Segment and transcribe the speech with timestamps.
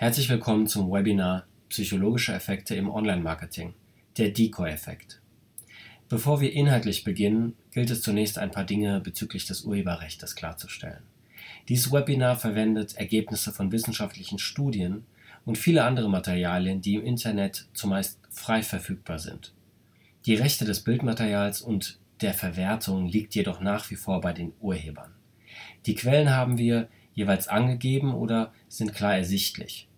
[0.00, 3.74] Herzlich willkommen zum Webinar Psychologische Effekte im Online-Marketing,
[4.16, 5.20] der Decoy-Effekt.
[6.08, 11.02] Bevor wir inhaltlich beginnen, gilt es zunächst ein paar Dinge bezüglich des Urheberrechts klarzustellen.
[11.68, 15.04] Dieses Webinar verwendet Ergebnisse von wissenschaftlichen Studien
[15.44, 19.52] und viele andere Materialien, die im Internet zumeist frei verfügbar sind.
[20.26, 25.10] Die Rechte des Bildmaterials und der Verwertung liegt jedoch nach wie vor bei den Urhebern.
[25.86, 26.88] Die Quellen haben wir
[27.18, 29.88] jeweils angegeben oder sind klar ersichtlich.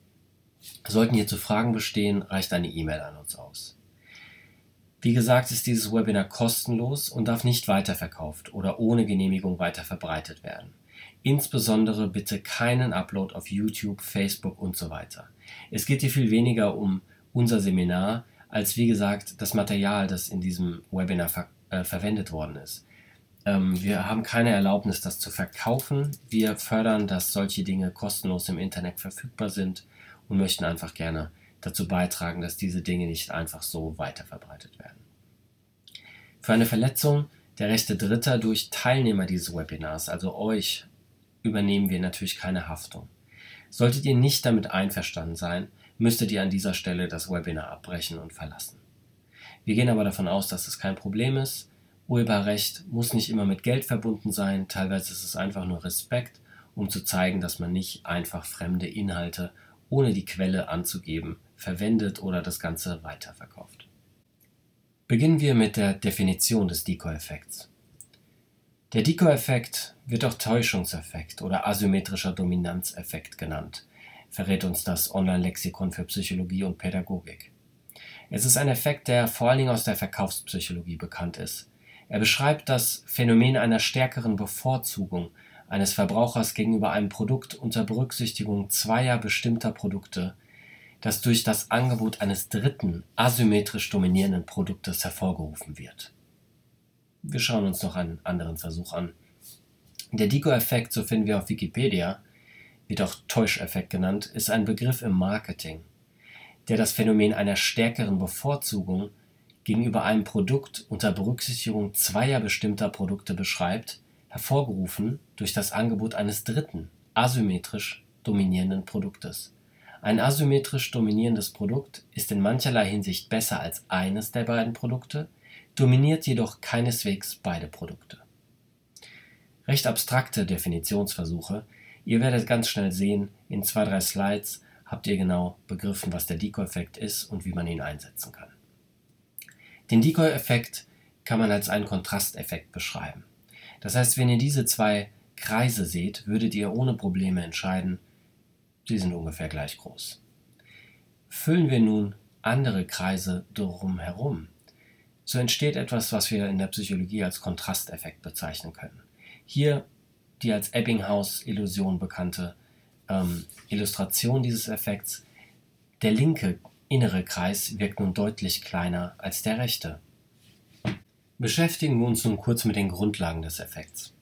[0.89, 3.77] Sollten hierzu Fragen bestehen, reicht eine E-Mail an uns aus.
[5.03, 10.43] Wie gesagt, ist dieses Webinar kostenlos und darf nicht weiterverkauft oder ohne Genehmigung weiter verbreitet
[10.43, 10.73] werden.
[11.23, 15.29] Insbesondere bitte keinen Upload auf YouTube, Facebook und so weiter.
[15.71, 20.41] Es geht hier viel weniger um unser Seminar, als wie gesagt das Material, das in
[20.41, 22.85] diesem Webinar ver äh, verwendet worden ist.
[23.47, 26.11] Ähm, wir haben keine Erlaubnis, das zu verkaufen.
[26.29, 29.85] Wir fördern, dass solche Dinge kostenlos im Internet verfügbar sind
[30.29, 34.99] und möchten einfach gerne dazu beitragen, dass diese Dinge nicht einfach so weiterverbreitet werden.
[36.41, 37.27] Für eine Verletzung
[37.59, 40.87] der Rechte Dritter durch Teilnehmer dieses Webinars, also euch,
[41.43, 43.09] übernehmen wir natürlich keine Haftung.
[43.69, 48.33] Solltet ihr nicht damit einverstanden sein, müsstet ihr an dieser Stelle das Webinar abbrechen und
[48.33, 48.79] verlassen.
[49.65, 51.70] Wir gehen aber davon aus, dass es kein Problem ist
[52.11, 56.41] Urheberrecht muss nicht immer mit Geld verbunden sein, teilweise ist es einfach nur Respekt,
[56.75, 59.53] um zu zeigen, dass man nicht einfach fremde Inhalte,
[59.91, 63.87] ohne die Quelle anzugeben, verwendet oder das Ganze weiterverkauft.
[65.07, 67.71] Beginnen wir mit der Definition des Decoy-Effekts.
[68.93, 73.87] Der Decoy-Effekt wird auch Täuschungseffekt oder asymmetrischer Dominanzeffekt genannt,
[74.31, 77.53] verrät uns das Online-Lexikon für Psychologie und Pädagogik.
[78.31, 81.70] Es ist ein Effekt, der vor allen Dingen aus der Verkaufspsychologie bekannt ist.
[82.11, 85.31] Er beschreibt das Phänomen einer stärkeren Bevorzugung
[85.69, 90.35] eines Verbrauchers gegenüber einem Produkt unter Berücksichtigung zweier bestimmter Produkte,
[91.01, 96.13] das durch das Angebot eines dritten, asymmetrisch dominierenden Produktes hervorgerufen wird.
[97.23, 99.13] Wir schauen uns noch einen anderen Versuch an.
[100.11, 102.21] Der Dico-Effekt, so finden wir auf Wikipedia,
[102.89, 105.85] wird auch Täuscheffekt genannt, ist ein Begriff im Marketing,
[106.67, 109.11] der das Phänomen einer stärkeren Bevorzugung
[109.71, 116.91] gegenüber einem Produkt unter Berücksichtigung zweier bestimmter Produkte beschreibt, hervorgerufen durch das Angebot eines dritten,
[117.15, 119.55] asymmetrisch dominierenden Produktes.
[120.03, 125.29] Ein asymmetrisch dominierendes Produkt ist in mancherlei Hinsicht besser als eines der beiden Produkte,
[125.77, 128.19] dominiert jedoch keineswegs beide Produkte.
[129.69, 131.65] Recht abstrakte Definitionsversuche,
[132.05, 136.39] ihr werdet ganz schnell sehen, in zwei, drei Slides habt ihr genau begriffen, was der
[136.39, 138.50] Decoy-Effekt ist und wie man ihn einsetzen kann.
[139.91, 140.87] Den Decoy-Effekt
[141.25, 143.25] kann man als einen Kontrasteffekt beschreiben.
[143.81, 147.99] Das heißt, wenn ihr diese zwei Kreise seht, würdet ihr ohne Probleme entscheiden,
[148.87, 150.23] sie sind ungefähr gleich groß.
[151.29, 154.49] Füllen wir nun andere Kreise drumherum,
[155.25, 159.01] so entsteht etwas, was wir in der Psychologie als Kontrasteffekt bezeichnen können.
[159.47, 159.85] Hier
[160.43, 162.55] die als Ebbinghaus-Illusion bekannte
[163.09, 165.25] ähm, Illustration dieses Effekts.
[166.03, 166.59] Der linke
[166.91, 170.01] innere Kreis wirkt nun deutlich kleiner als der rechte.
[171.39, 174.13] Beschäftigen wir uns nun kurz mit den Grundlagen des Effekts.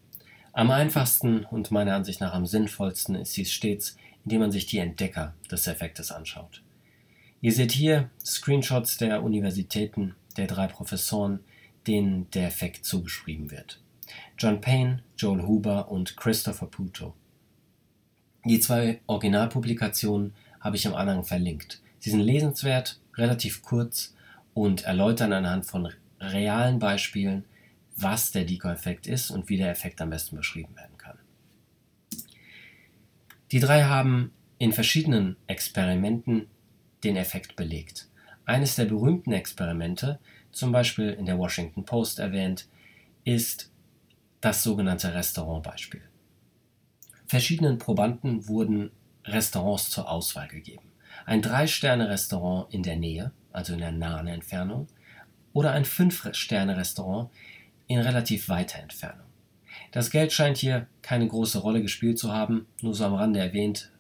[0.52, 4.78] Am einfachsten und meiner Ansicht nach am sinnvollsten ist dies stets, indem man sich die
[4.78, 6.62] Entdecker des Effektes anschaut.
[7.40, 11.40] Ihr seht hier Screenshots der Universitäten der drei Professoren,
[11.86, 13.80] denen der Effekt zugeschrieben wird.
[14.36, 17.14] John Payne, Joel Huber und Christopher Puto.
[18.44, 21.80] Die zwei Originalpublikationen habe ich am Anhang verlinkt.
[21.98, 24.14] Sie sind lesenswert, relativ kurz
[24.54, 25.88] und erläutern anhand von
[26.20, 27.44] realen Beispielen,
[27.96, 31.18] was der Decoy-Effekt ist und wie der Effekt am besten beschrieben werden kann.
[33.50, 36.48] Die drei haben in verschiedenen Experimenten
[37.02, 38.08] den Effekt belegt.
[38.44, 40.18] Eines der berühmten Experimente,
[40.52, 42.68] zum Beispiel in der Washington Post erwähnt,
[43.24, 43.70] ist
[44.40, 46.02] das sogenannte Restaurantbeispiel.
[47.26, 48.90] Verschiedenen Probanden wurden
[49.24, 50.87] Restaurants zur Auswahl gegeben
[51.28, 54.88] ein Drei-Sterne-Restaurant in der Nähe, also in der nahen Entfernung,
[55.52, 57.30] oder ein Fünf-Sterne-Restaurant
[57.86, 59.26] in relativ weiter Entfernung.
[59.92, 63.92] Das Geld scheint hier keine große Rolle gespielt zu haben, nur so am Rande erwähnt.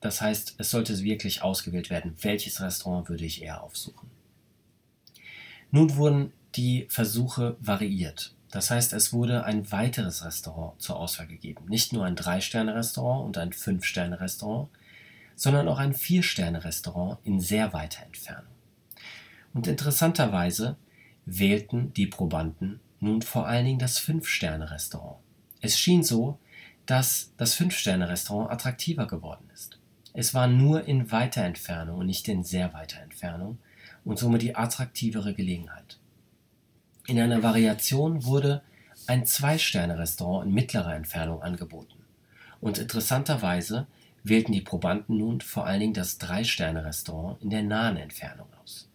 [0.00, 4.10] Das heißt, es sollte wirklich ausgewählt werden, welches Restaurant würde ich eher aufsuchen.
[5.70, 8.34] Nun wurden die Versuche variiert.
[8.50, 11.64] Das heißt, es wurde ein weiteres Restaurant zur Auswahl gegeben.
[11.68, 14.68] Nicht nur ein Drei-Sterne-Restaurant und ein Fünf-Sterne-Restaurant,
[15.40, 18.52] sondern auch ein Vier-Sterne-Restaurant in sehr weiter Entfernung.
[19.54, 20.76] Und interessanterweise
[21.24, 25.16] wählten die Probanden nun vor allen Dingen das Fünf-Sterne-Restaurant.
[25.62, 26.38] Es schien so,
[26.84, 29.78] dass das Fünf-Sterne-Restaurant attraktiver geworden ist.
[30.12, 33.56] Es war nur in weiter Entfernung und nicht in sehr weiter Entfernung
[34.04, 35.98] und somit die attraktivere Gelegenheit.
[37.06, 38.60] In einer Variation wurde
[39.06, 42.04] ein Zwei-Sterne-Restaurant in mittlerer Entfernung angeboten.
[42.60, 43.86] Und interessanterweise
[44.22, 48.88] wählten die Probanden nun vor allen Dingen das Drei-Sterne-Restaurant in der nahen Entfernung aus.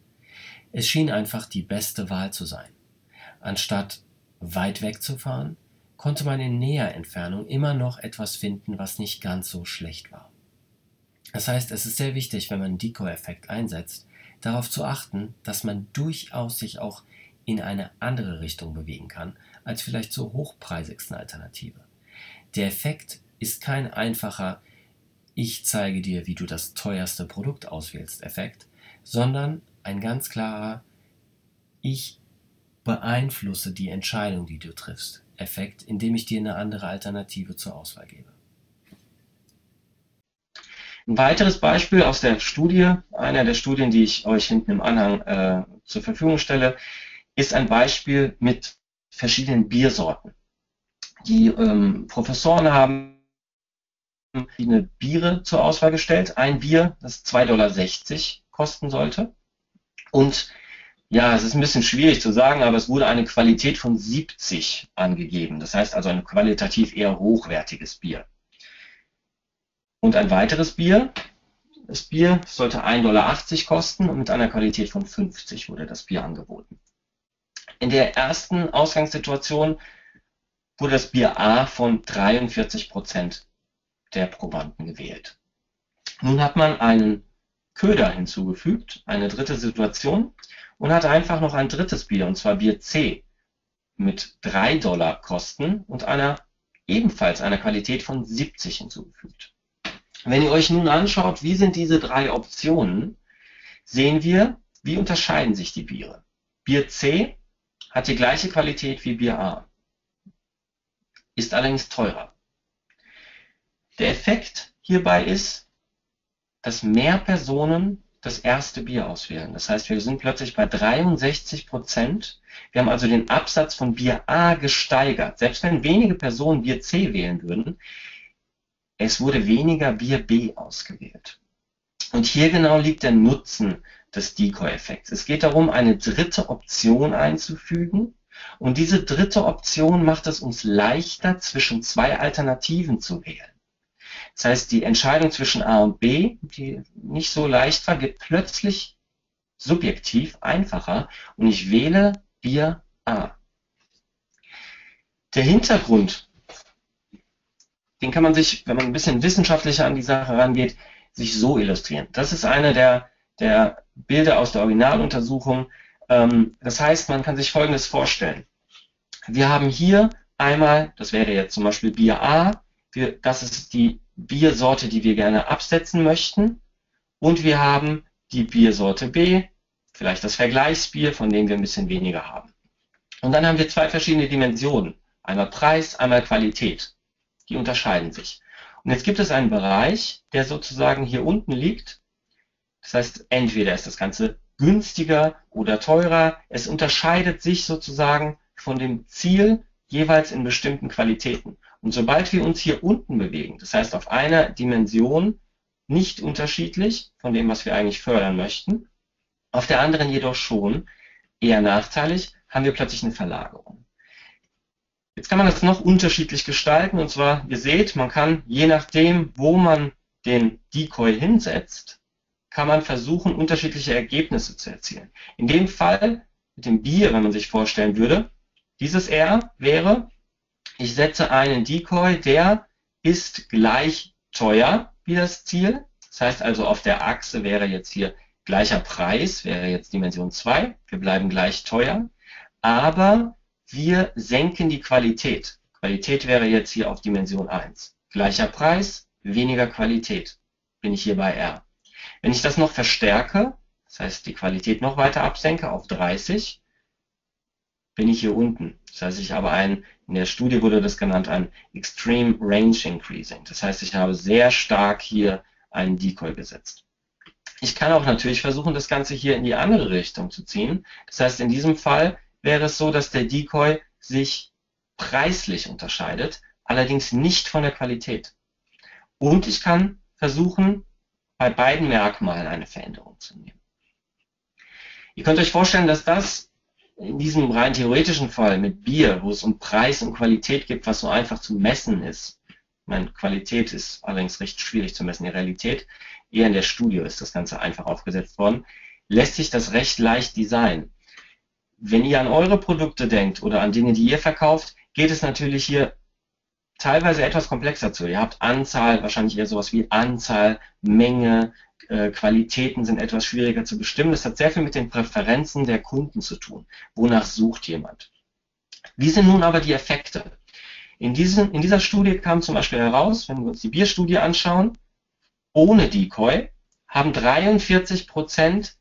[0.71, 2.69] Es schien einfach die beste Wahl zu sein.
[3.39, 4.01] Anstatt
[4.39, 5.57] weit weg zu fahren,
[5.97, 10.29] konnte man in näher Entfernung immer noch etwas finden, was nicht ganz so schlecht war.
[11.33, 14.07] Das heißt, es ist sehr wichtig, wenn man einen Decoy-Effekt einsetzt,
[14.41, 17.03] darauf zu achten, dass man durchaus sich auch
[17.45, 21.79] in eine andere Richtung bewegen kann, als vielleicht zur hochpreisigsten Alternative.
[22.55, 24.61] Der Effekt ist kein einfacher
[25.37, 28.67] Ich zeige dir, wie du das teuerste Produkt auswählst Effekt,
[29.03, 30.81] sondern ein ganz klarer
[31.81, 32.19] Ich
[32.85, 38.07] beeinflusse die Entscheidung, die du triffst Effekt, indem ich dir eine andere Alternative zur Auswahl
[38.07, 38.31] gebe.
[41.05, 45.21] Ein weiteres Beispiel aus der Studie, einer der Studien, die ich euch hinten im Anhang
[45.21, 46.77] äh, zur Verfügung stelle,
[47.35, 48.77] ist ein Beispiel mit
[49.09, 50.33] verschiedenen Biersorten.
[51.27, 53.14] Die ähm, Professoren haben
[54.43, 56.37] verschiedene Biere zur Auswahl gestellt.
[56.37, 57.71] Ein Bier, das 2,60 Dollar
[58.51, 59.33] kosten sollte.
[60.11, 60.51] Und
[61.09, 64.89] ja, es ist ein bisschen schwierig zu sagen, aber es wurde eine Qualität von 70
[64.95, 65.59] angegeben.
[65.59, 68.25] Das heißt also ein qualitativ eher hochwertiges Bier.
[70.01, 71.13] Und ein weiteres Bier,
[71.87, 76.23] das Bier sollte 1,80 Dollar kosten und mit einer Qualität von 50 wurde das Bier
[76.23, 76.79] angeboten.
[77.79, 79.79] In der ersten Ausgangssituation
[80.77, 83.47] wurde das Bier A von 43 Prozent
[84.15, 85.37] der Probanden gewählt.
[86.21, 87.23] Nun hat man einen
[87.73, 90.33] Köder hinzugefügt, eine dritte Situation,
[90.77, 93.23] und hat einfach noch ein drittes Bier, und zwar Bier C,
[93.97, 96.37] mit 3 Dollar Kosten und einer
[96.87, 99.53] ebenfalls einer Qualität von 70 hinzugefügt.
[100.23, 103.17] Wenn ihr euch nun anschaut, wie sind diese drei Optionen,
[103.83, 106.23] sehen wir, wie unterscheiden sich die Biere.
[106.63, 107.37] Bier C
[107.91, 109.69] hat die gleiche Qualität wie Bier A,
[111.35, 112.34] ist allerdings teurer.
[113.99, 115.67] Der Effekt hierbei ist,
[116.61, 119.53] dass mehr Personen das erste Bier auswählen.
[119.53, 122.41] Das heißt, wir sind plötzlich bei 63 Prozent.
[122.71, 125.37] Wir haben also den Absatz von Bier A gesteigert.
[125.37, 127.77] Selbst wenn wenige Personen Bier C wählen würden,
[128.97, 131.39] es wurde weniger Bier B ausgewählt.
[132.13, 133.83] Und hier genau liegt der Nutzen
[134.13, 135.11] des Decoy-Effekts.
[135.11, 138.15] Es geht darum, eine dritte Option einzufügen.
[138.57, 143.54] Und diese dritte Option macht es uns leichter, zwischen zwei Alternativen zu wählen.
[144.35, 148.97] Das heißt, die Entscheidung zwischen A und B, die nicht so leicht war, wird plötzlich
[149.57, 153.31] subjektiv einfacher und ich wähle Bier A.
[155.33, 156.29] Der Hintergrund,
[158.01, 160.77] den kann man sich, wenn man ein bisschen wissenschaftlicher an die Sache rangeht,
[161.13, 162.07] sich so illustrieren.
[162.11, 163.09] Das ist eine der,
[163.39, 165.71] der Bilder aus der Originaluntersuchung.
[166.09, 168.45] Ähm, das heißt, man kann sich Folgendes vorstellen.
[169.27, 172.64] Wir haben hier einmal, das wäre jetzt zum Beispiel Bier A,
[172.95, 176.61] wir, das ist die Biersorte, die wir gerne absetzen möchten.
[177.19, 179.43] Und wir haben die Biersorte B,
[179.93, 182.53] vielleicht das Vergleichsbier, von dem wir ein bisschen weniger haben.
[183.21, 184.95] Und dann haben wir zwei verschiedene Dimensionen.
[185.23, 186.95] Einmal Preis, einmal Qualität.
[187.49, 188.41] Die unterscheiden sich.
[188.83, 192.01] Und jetzt gibt es einen Bereich, der sozusagen hier unten liegt.
[192.81, 196.37] Das heißt, entweder ist das Ganze günstiger oder teurer.
[196.49, 201.57] Es unterscheidet sich sozusagen von dem Ziel jeweils in bestimmten Qualitäten.
[201.85, 205.39] Und sobald wir uns hier unten bewegen, das heißt auf einer Dimension
[205.85, 208.89] nicht unterschiedlich von dem, was wir eigentlich fördern möchten,
[209.51, 210.89] auf der anderen jedoch schon,
[211.39, 213.85] eher nachteilig, haben wir plötzlich eine Verlagerung.
[215.15, 219.31] Jetzt kann man das noch unterschiedlich gestalten und zwar, ihr seht, man kann je nachdem,
[219.35, 219.91] wo man
[220.25, 222.01] den Decoy hinsetzt,
[222.49, 225.11] kann man versuchen, unterschiedliche Ergebnisse zu erzielen.
[225.37, 226.25] In dem Fall
[226.55, 228.31] mit dem Bier, wenn man sich vorstellen würde,
[228.79, 230.09] dieses R wäre
[230.77, 232.67] ich setze einen Decoy, der
[233.01, 235.85] ist gleich teuer wie das Ziel.
[236.09, 240.77] Das heißt also, auf der Achse wäre jetzt hier gleicher Preis, wäre jetzt Dimension 2.
[240.87, 242.09] Wir bleiben gleich teuer.
[242.61, 245.59] Aber wir senken die Qualität.
[245.79, 247.95] Qualität wäre jetzt hier auf Dimension 1.
[248.11, 250.39] Gleicher Preis, weniger Qualität.
[250.81, 251.65] Bin ich hier bei R.
[252.21, 256.61] Wenn ich das noch verstärke, das heißt die Qualität noch weiter absenke auf 30,
[257.95, 258.79] bin ich hier unten.
[258.91, 263.43] Das heißt, ich habe ein, in der Studie wurde das genannt, ein Extreme Range Increasing.
[263.45, 266.85] Das heißt, ich habe sehr stark hier einen Decoy gesetzt.
[267.61, 270.85] Ich kann auch natürlich versuchen, das Ganze hier in die andere Richtung zu ziehen.
[271.07, 274.51] Das heißt, in diesem Fall wäre es so, dass der Decoy sich
[274.97, 278.35] preislich unterscheidet, allerdings nicht von der Qualität.
[279.17, 280.85] Und ich kann versuchen,
[281.37, 283.59] bei beiden Merkmalen eine Veränderung zu nehmen.
[285.15, 286.51] Ihr könnt euch vorstellen, dass das
[286.97, 291.01] in diesem rein theoretischen Fall mit Bier, wo es um Preis und Qualität geht, was
[291.01, 292.39] so einfach zu messen ist.
[292.85, 295.25] Meine Qualität ist allerdings recht schwierig zu messen.
[295.25, 295.87] Die Realität,
[296.31, 298.65] eher in der Studie ist das Ganze einfach aufgesetzt worden,
[299.07, 300.91] lässt sich das recht leicht designen.
[301.77, 305.65] Wenn ihr an eure Produkte denkt oder an Dinge, die ihr verkauft, geht es natürlich
[305.65, 305.95] hier
[306.77, 308.07] teilweise etwas komplexer zu.
[308.07, 311.53] Ihr habt Anzahl, wahrscheinlich eher sowas wie Anzahl, Menge,
[311.87, 314.11] Qualitäten sind etwas schwieriger zu bestimmen.
[314.11, 316.65] Das hat sehr viel mit den Präferenzen der Kunden zu tun.
[316.95, 318.11] Wonach sucht jemand?
[318.95, 320.23] Wie sind nun aber die Effekte?
[320.97, 324.77] In, diesen, in dieser Studie kam zum Beispiel heraus, wenn wir uns die Bierstudie anschauen,
[325.53, 326.49] ohne Decoy
[326.87, 328.77] haben 43 Prozent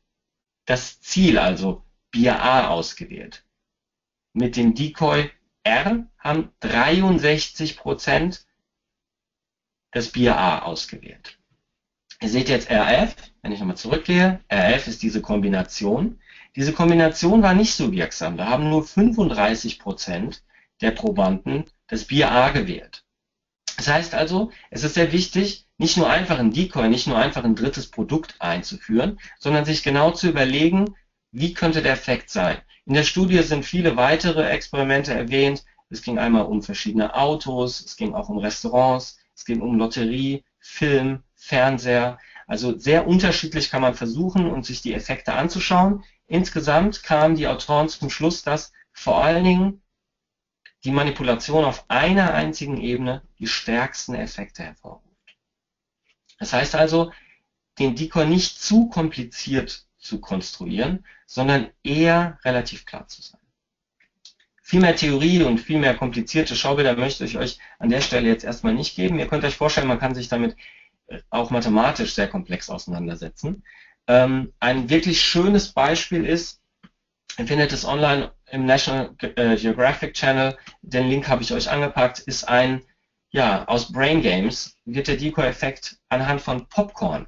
[0.65, 3.45] das Ziel, also Bier A, ausgewählt.
[4.33, 5.29] Mit dem Decoy
[5.63, 8.45] R haben 63 Prozent
[9.91, 11.34] das Bier A ausgewählt.
[12.25, 16.19] Ihr seht jetzt RF, wenn ich nochmal zurückgehe, RF ist diese Kombination.
[16.55, 18.35] Diese Kombination war nicht so wirksam.
[18.35, 20.41] Da haben nur 35 Prozent
[20.81, 23.05] der Probanden das Bier A gewählt.
[23.77, 27.43] Das heißt also, es ist sehr wichtig, nicht nur einfach ein Decoy, nicht nur einfach
[27.43, 30.95] ein drittes Produkt einzuführen, sondern sich genau zu überlegen,
[31.31, 32.57] wie könnte der Effekt sein.
[32.87, 35.63] In der Studie sind viele weitere Experimente erwähnt.
[35.91, 40.43] Es ging einmal um verschiedene Autos, es ging auch um Restaurants, es ging um Lotterie,
[40.57, 42.17] Film, Fernseher.
[42.47, 46.03] Also sehr unterschiedlich kann man versuchen und sich die Effekte anzuschauen.
[46.27, 49.81] Insgesamt kamen die Autoren zum Schluss, dass vor allen Dingen
[50.83, 55.05] die Manipulation auf einer einzigen Ebene die stärksten Effekte hervorruft.
[56.39, 57.11] Das heißt also,
[57.79, 63.41] den Decoy nicht zu kompliziert zu konstruieren, sondern eher relativ klar zu sein.
[64.61, 68.43] Viel mehr Theorie und viel mehr komplizierte Schaubilder möchte ich euch an der Stelle jetzt
[68.43, 69.19] erstmal nicht geben.
[69.19, 70.55] Ihr könnt euch vorstellen, man kann sich damit
[71.29, 73.63] auch mathematisch sehr komplex auseinandersetzen.
[74.07, 76.61] Ähm, ein wirklich schönes Beispiel ist,
[77.37, 82.19] ihr findet es online im National äh, Geographic Channel, den Link habe ich euch angepackt,
[82.19, 82.83] ist ein,
[83.31, 87.27] ja, aus Brain Games wird der Decoy-Effekt anhand von Popcorn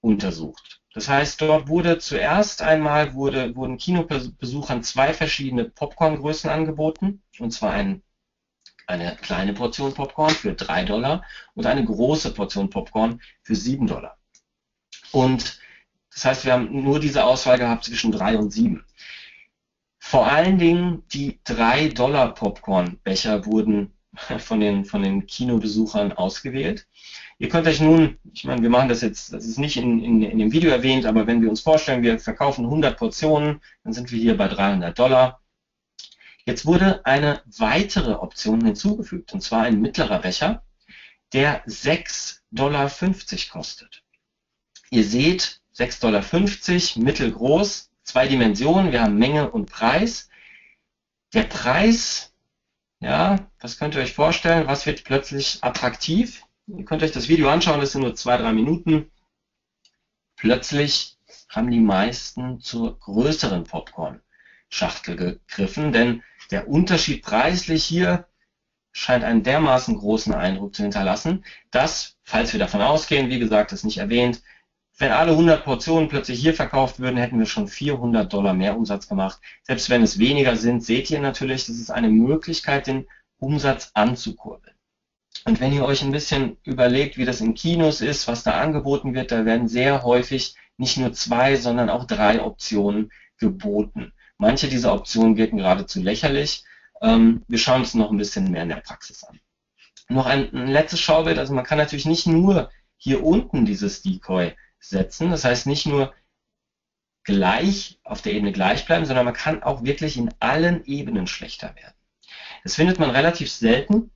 [0.00, 0.80] untersucht.
[0.94, 7.72] Das heißt, dort wurde zuerst einmal, wurde, wurden Kinobesuchern zwei verschiedene Popcorngrößen angeboten, und zwar
[7.72, 8.02] ein,
[8.90, 14.18] eine kleine Portion Popcorn für drei Dollar und eine große Portion Popcorn für sieben Dollar.
[15.12, 15.60] Und
[16.12, 18.84] das heißt, wir haben nur diese Auswahl gehabt zwischen drei und sieben.
[19.98, 23.92] Vor allen Dingen die 3-Dollar-Popcorn-Becher wurden
[24.38, 26.86] von den, von den Kinobesuchern ausgewählt.
[27.38, 30.22] Ihr könnt euch nun, ich meine, wir machen das jetzt, das ist nicht in, in,
[30.22, 34.10] in dem Video erwähnt, aber wenn wir uns vorstellen, wir verkaufen 100 Portionen, dann sind
[34.10, 35.39] wir hier bei 300 Dollar.
[36.44, 40.64] Jetzt wurde eine weitere Option hinzugefügt, und zwar ein mittlerer Becher,
[41.32, 42.90] der 6,50 Dollar
[43.50, 44.02] kostet.
[44.90, 48.92] Ihr seht, 6,50 Dollar, mittelgroß, zwei Dimensionen.
[48.92, 50.28] Wir haben Menge und Preis.
[51.32, 52.34] Der Preis,
[52.98, 54.66] ja, was könnt ihr euch vorstellen?
[54.66, 56.44] Was wird plötzlich attraktiv?
[56.66, 59.10] Ihr könnt euch das Video anschauen, das sind nur zwei, drei Minuten.
[60.36, 61.18] Plötzlich
[61.48, 63.64] haben die meisten zur größeren
[64.70, 68.26] Popcorn-Schachtel gegriffen, denn der Unterschied preislich hier
[68.92, 73.84] scheint einen dermaßen großen Eindruck zu hinterlassen, dass, falls wir davon ausgehen, wie gesagt, das
[73.84, 74.42] nicht erwähnt,
[74.98, 79.08] wenn alle 100 Portionen plötzlich hier verkauft würden, hätten wir schon 400 Dollar mehr Umsatz
[79.08, 79.40] gemacht.
[79.62, 83.06] Selbst wenn es weniger sind, seht ihr natürlich, das ist eine Möglichkeit, den
[83.38, 84.76] Umsatz anzukurbeln.
[85.46, 89.14] Und wenn ihr euch ein bisschen überlegt, wie das in Kinos ist, was da angeboten
[89.14, 94.12] wird, da werden sehr häufig nicht nur zwei, sondern auch drei Optionen geboten.
[94.40, 96.64] Manche dieser Optionen wirken geradezu lächerlich.
[97.02, 99.38] Ähm, wir schauen uns noch ein bisschen mehr in der Praxis an.
[100.08, 101.38] Noch ein, ein letztes Schaubild.
[101.38, 105.30] Also man kann natürlich nicht nur hier unten dieses Decoy setzen.
[105.30, 106.14] Das heißt nicht nur
[107.22, 111.76] gleich auf der Ebene gleich bleiben, sondern man kann auch wirklich in allen Ebenen schlechter
[111.76, 111.94] werden.
[112.64, 114.10] Das findet man relativ selten,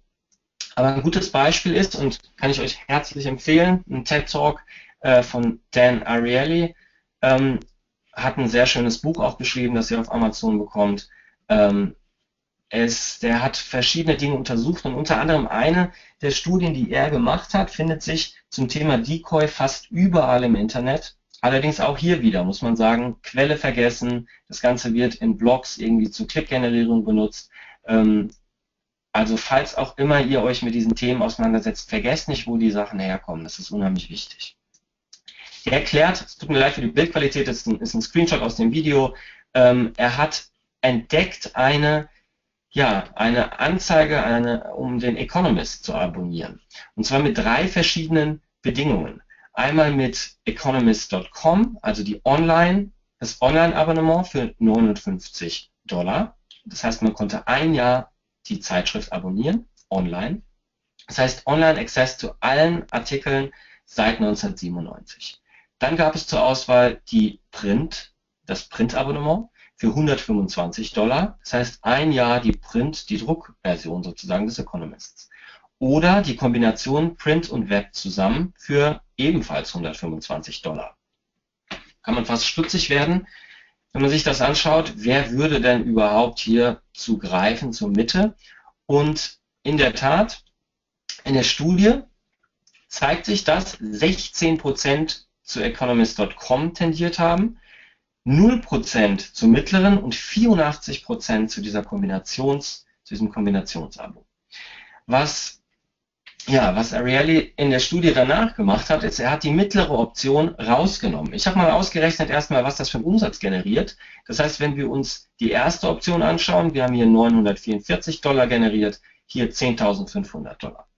[0.75, 4.63] aber ein gutes Beispiel ist, und kann ich euch herzlich empfehlen, ein TED Talk
[5.01, 6.75] äh, von Dan Ariely,
[7.21, 7.61] ähm,
[8.15, 11.09] hat ein sehr schönes Buch auch geschrieben, das ihr auf Amazon bekommt.
[11.49, 11.95] Ähm,
[12.71, 15.93] es, der hat verschiedene Dinge untersucht und unter anderem eine
[16.23, 21.17] der Studien, die er gemacht hat, findet sich zum Thema Decoy fast überall im Internet.
[21.41, 24.29] Allerdings auch hier wieder muss man sagen, Quelle vergessen.
[24.49, 27.51] Das Ganze wird in Blogs irgendwie zur Klickgenerierung benutzt.
[27.87, 28.31] Ähm,
[29.13, 32.99] also falls auch immer ihr euch mit diesen Themen auseinandersetzt, vergesst nicht, wo die Sachen
[32.99, 33.45] herkommen.
[33.45, 34.57] Das ist unheimlich wichtig.
[35.67, 38.43] Er erklärt, es tut mir leid für die Bildqualität, das ist ein, ist ein Screenshot
[38.43, 39.15] aus dem Video.
[39.55, 40.47] Ähm, er hat
[40.83, 42.09] entdeckt eine
[42.75, 46.61] ja, eine Anzeige, eine, um den Economist zu abonnieren.
[46.97, 49.23] Und zwar mit drei verschiedenen Bedingungen.
[49.53, 52.91] Einmal mit economist.com, also die Online,
[53.21, 56.37] das Online-Abonnement für 59 Dollar.
[56.65, 58.11] Das heißt, man konnte ein Jahr
[58.49, 60.43] die Zeitschrift abonnieren, online.
[61.07, 63.53] Das heißt, Online Access zu allen Artikeln
[63.85, 65.41] seit 1997.
[65.85, 68.15] Dann gab es zur Auswahl die Print,
[68.47, 71.39] das Print-Abonnement für 125 Dollar.
[71.41, 75.29] Das heißt, ein Jahr die Print, die Druckversion sozusagen des Economists.
[75.79, 80.97] Oder die Kombination Print und Web zusammen für ebenfalls 125 Dollar.
[82.03, 83.27] Kann man fast stutzig werden,
[83.93, 84.95] wenn man sich das anschaut.
[84.97, 88.37] Wer würde denn überhaupt hier zugreifen zur Mitte?
[88.87, 90.45] Und in der Tat,
[91.25, 92.01] in der Studie
[92.89, 97.59] zeigt sich, dass 16% zu economist.com tendiert haben
[98.27, 104.25] 0% zum mittleren und 84% zu dieser Kombinations, zu diesem Kombinationsabo.
[105.07, 105.63] Was,
[106.47, 110.49] ja, was Ariely in der Studie danach gemacht hat, ist, er hat die mittlere Option
[110.55, 111.35] rausgenommen.
[111.35, 113.99] Ich habe mal ausgerechnet erstmal, was das für einen Umsatz generiert.
[114.27, 119.03] Das heißt, wenn wir uns die erste Option anschauen, wir haben hier 944 Dollar generiert,
[119.27, 120.89] hier 10.500 Dollar.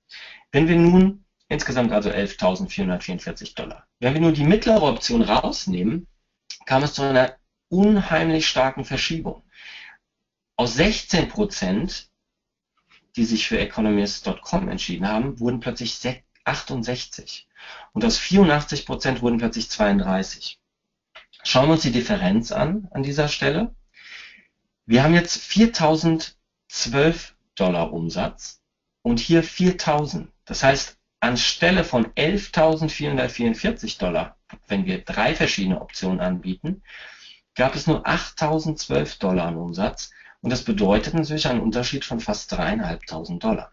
[0.52, 3.86] Wenn wir nun insgesamt also 11.444 Dollar.
[4.00, 6.06] Wenn wir nun die mittlere Option rausnehmen,
[6.66, 7.36] kam es zu einer
[7.68, 9.42] unheimlich starken Verschiebung.
[10.56, 12.10] Aus 16 Prozent,
[13.16, 16.00] die sich für Economist.com entschieden haben, wurden plötzlich
[16.44, 17.48] 68.
[17.92, 20.58] Und aus 84 Prozent wurden plötzlich 32.
[21.42, 23.74] Schauen wir uns die Differenz an, an dieser Stelle.
[24.84, 28.60] Wir haben jetzt 4012 Dollar Umsatz
[29.02, 30.30] und hier 4000.
[30.44, 34.36] Das heißt, anstelle von 11.444 Dollar,
[34.68, 36.82] wenn wir drei verschiedene Optionen anbieten,
[37.54, 42.52] gab es nur 8.012 Dollar an Umsatz und das bedeutet natürlich einen Unterschied von fast
[42.54, 43.72] 3.500 Dollar.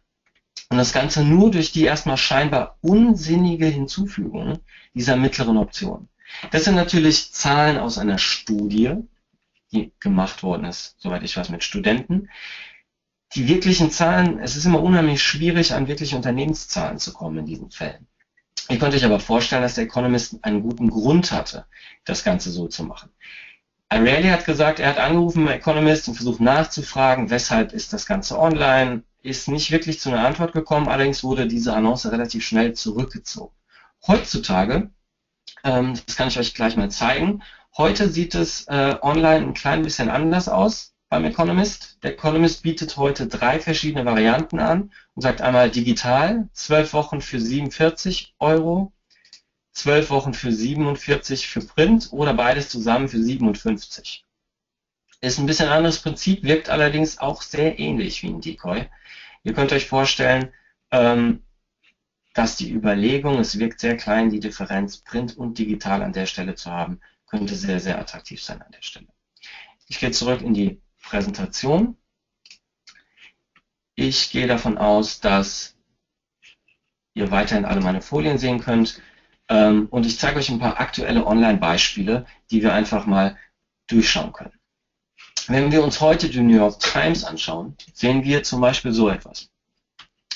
[0.69, 4.59] Und das Ganze nur durch die erstmal scheinbar unsinnige Hinzufügung
[4.95, 6.09] dieser mittleren Option.
[6.51, 8.95] Das sind natürlich Zahlen aus einer Studie,
[9.71, 12.29] die gemacht worden ist, soweit ich weiß, mit Studenten
[13.35, 17.71] die wirklichen Zahlen, es ist immer unheimlich schwierig, an wirkliche Unternehmenszahlen zu kommen in diesen
[17.71, 18.07] Fällen.
[18.69, 21.65] Ihr könnt euch aber vorstellen, dass der Economist einen guten Grund hatte,
[22.05, 23.09] das Ganze so zu machen.
[23.89, 28.39] Ariely hat gesagt, er hat angerufen beim Economist und versucht nachzufragen, weshalb ist das Ganze
[28.39, 33.55] online, ist nicht wirklich zu einer Antwort gekommen, allerdings wurde diese Annonce relativ schnell zurückgezogen.
[34.07, 34.91] Heutzutage,
[35.63, 37.43] ähm, das kann ich euch gleich mal zeigen,
[37.77, 41.99] heute sieht es äh, online ein klein bisschen anders aus beim Economist.
[42.01, 47.39] Der Economist bietet heute drei verschiedene Varianten an und sagt einmal digital, 12 Wochen für
[47.39, 48.91] 47 Euro,
[49.73, 54.25] 12 Wochen für 47 für Print oder beides zusammen für 57.
[55.21, 58.89] Ist ein bisschen anderes Prinzip, wirkt allerdings auch sehr ähnlich wie ein Decoy.
[59.43, 60.51] Ihr könnt euch vorstellen,
[60.89, 61.43] ähm,
[62.33, 66.55] dass die Überlegung, es wirkt sehr klein, die Differenz Print und digital an der Stelle
[66.55, 69.05] zu haben, könnte sehr, sehr attraktiv sein an der Stelle.
[69.87, 71.95] Ich gehe zurück in die Präsentation.
[73.95, 75.75] Ich gehe davon aus, dass
[77.13, 78.99] ihr weiterhin alle meine Folien sehen könnt.
[79.49, 83.37] Ähm, und ich zeige euch ein paar aktuelle Online-Beispiele, die wir einfach mal
[83.87, 84.53] durchschauen können.
[85.47, 89.49] Wenn wir uns heute die New York Times anschauen, sehen wir zum Beispiel so etwas.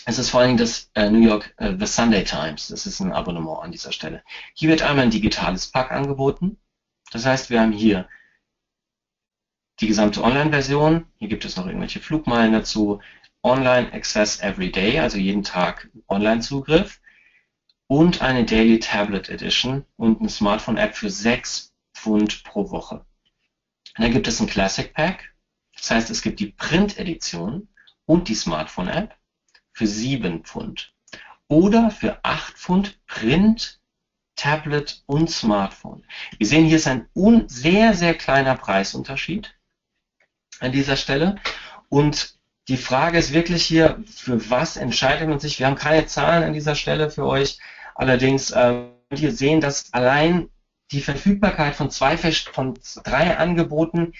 [0.06, 2.68] Es ist vor allem das äh, New York äh, The Sunday Times.
[2.68, 4.24] Das ist ein Abonnement an dieser Stelle.
[4.54, 6.58] Hier wird einmal ein digitales Pack angeboten.
[7.12, 8.08] Das heißt, wir haben hier
[9.80, 11.06] die gesamte Online-Version.
[11.18, 13.00] Hier gibt es noch irgendwelche Flugmeilen dazu.
[13.44, 17.00] Online Access Every Day, also jeden Tag Online-Zugriff.
[17.88, 23.06] Und eine Daily Tablet Edition und eine Smartphone-App für 6 Pfund pro Woche.
[23.98, 25.34] Und dann gibt es ein Classic Pack.
[25.76, 27.70] Das heißt, es gibt die Print-Edition
[28.06, 29.16] und die Smartphone-App
[29.72, 30.94] für 7 Pfund.
[31.48, 33.80] Oder für 8 Pfund Print,
[34.36, 36.04] Tablet und Smartphone.
[36.38, 37.08] Wir sehen, hier ist ein
[37.48, 39.57] sehr, sehr kleiner Preisunterschied
[40.60, 41.38] an dieser Stelle.
[41.90, 42.36] Und
[42.68, 45.60] die Frage ist wirklich hier, für was entscheidet man sich?
[45.60, 47.60] Wir haben keine Zahlen an dieser Stelle für euch.
[47.96, 50.50] Allerdings äh, könnt ihr sehen, dass allein
[50.92, 54.14] die Verfügbarkeit von zwei, von drei Angeboten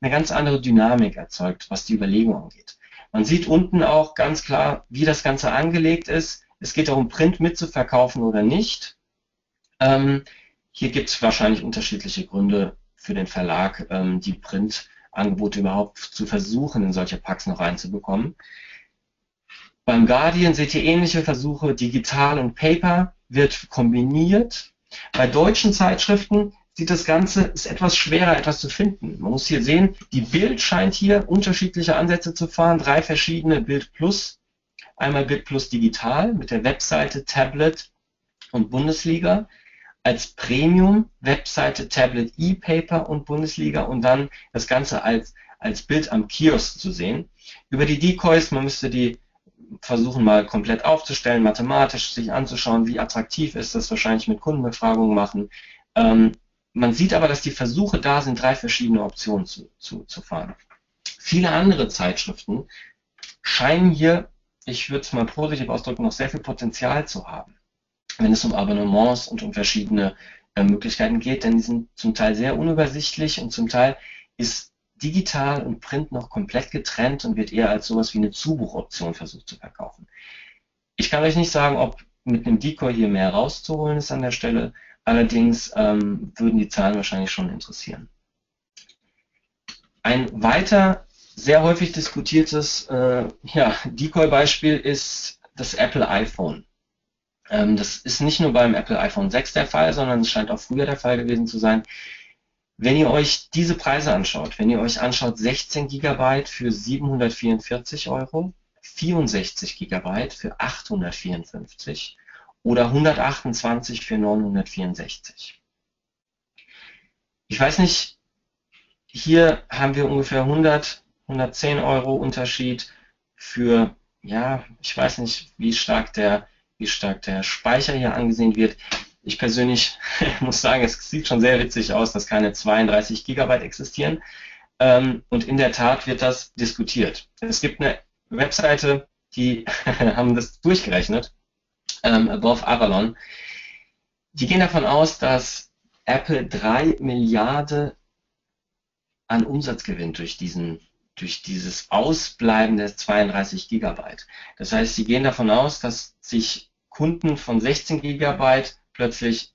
[0.00, 2.76] eine ganz andere Dynamik erzeugt, was die Überlegung angeht.
[3.12, 6.44] Man sieht unten auch ganz klar, wie das Ganze angelegt ist.
[6.60, 8.96] Es geht darum, Print mitzuverkaufen oder nicht.
[9.80, 10.24] Ähm,
[10.70, 16.26] hier gibt es wahrscheinlich unterschiedliche Gründe für den Verlag, ähm, die Print Angebote überhaupt zu
[16.26, 18.34] versuchen, in solche Packs noch reinzubekommen.
[19.84, 24.72] Beim Guardian seht ihr ähnliche Versuche, digital und Paper wird kombiniert.
[25.12, 29.20] Bei deutschen Zeitschriften sieht das Ganze, ist etwas schwerer, etwas zu finden.
[29.20, 33.92] Man muss hier sehen, die Bild scheint hier unterschiedliche Ansätze zu fahren, drei verschiedene Bild
[33.92, 34.38] Plus.
[34.96, 37.90] Einmal Bild Plus digital mit der Webseite, Tablet
[38.52, 39.48] und Bundesliga.
[40.04, 46.28] Als Premium, Webseite, Tablet, E-Paper und Bundesliga und dann das Ganze als, als Bild am
[46.28, 47.28] Kiosk zu sehen.
[47.70, 49.18] Über die Decoys, man müsste die
[49.80, 55.48] versuchen mal komplett aufzustellen, mathematisch sich anzuschauen, wie attraktiv ist das, wahrscheinlich mit Kundenbefragungen machen.
[55.94, 56.32] Ähm,
[56.74, 60.54] man sieht aber, dass die Versuche da sind, drei verschiedene Optionen zu, zu, zu fahren.
[61.18, 62.68] Viele andere Zeitschriften
[63.42, 64.30] scheinen hier,
[64.64, 67.56] ich würde es mal positiv ausdrücken, noch sehr viel Potenzial zu haben,
[68.18, 70.16] wenn es um Abonnements und um verschiedene
[70.54, 73.96] äh, Möglichkeiten geht, denn die sind zum Teil sehr unübersichtlich und zum Teil
[74.36, 74.72] ist
[75.02, 79.48] digital und Print noch komplett getrennt und wird eher als sowas wie eine Zubuchoption versucht
[79.48, 80.06] zu verkaufen.
[80.96, 84.30] Ich kann euch nicht sagen, ob mit einem Decoy hier mehr rauszuholen ist an der
[84.30, 84.72] Stelle,
[85.04, 88.08] allerdings ähm, würden die Zahlen wahrscheinlich schon interessieren.
[90.02, 96.64] Ein weiter sehr häufig diskutiertes äh, ja, Decoy-Beispiel ist das Apple iPhone.
[97.52, 100.58] Ähm, das ist nicht nur beim Apple iPhone 6 der Fall, sondern es scheint auch
[100.58, 101.82] früher der Fall gewesen zu sein.
[102.78, 108.54] Wenn ihr euch diese Preise anschaut, wenn ihr euch anschaut 16 GB für 744 Euro,
[108.80, 112.16] 64 GB für 854
[112.62, 115.62] oder 128 für 964.
[117.48, 118.18] Ich weiß nicht,
[119.06, 122.90] hier haben wir ungefähr 100, 110 Euro Unterschied
[123.36, 126.48] für, ja, ich weiß nicht, wie stark der,
[126.82, 128.76] wie stark der Speicher hier angesehen wird.
[129.22, 129.98] Ich persönlich
[130.40, 134.22] muss sagen, es sieht schon sehr witzig aus, dass keine 32 Gigabyte existieren.
[134.80, 137.28] Ähm, und in der Tat wird das diskutiert.
[137.40, 141.32] Es gibt eine Webseite, die haben das durchgerechnet,
[142.02, 143.16] ähm, Above Avalon.
[144.32, 145.70] Die gehen davon aus, dass
[146.04, 147.92] Apple 3 Milliarden
[149.28, 150.80] an Umsatz gewinnt durch diesen
[151.14, 154.26] durch dieses Ausbleiben der 32 Gigabyte.
[154.56, 159.54] Das heißt, sie gehen davon aus, dass sich Kunden von 16 Gigabyte plötzlich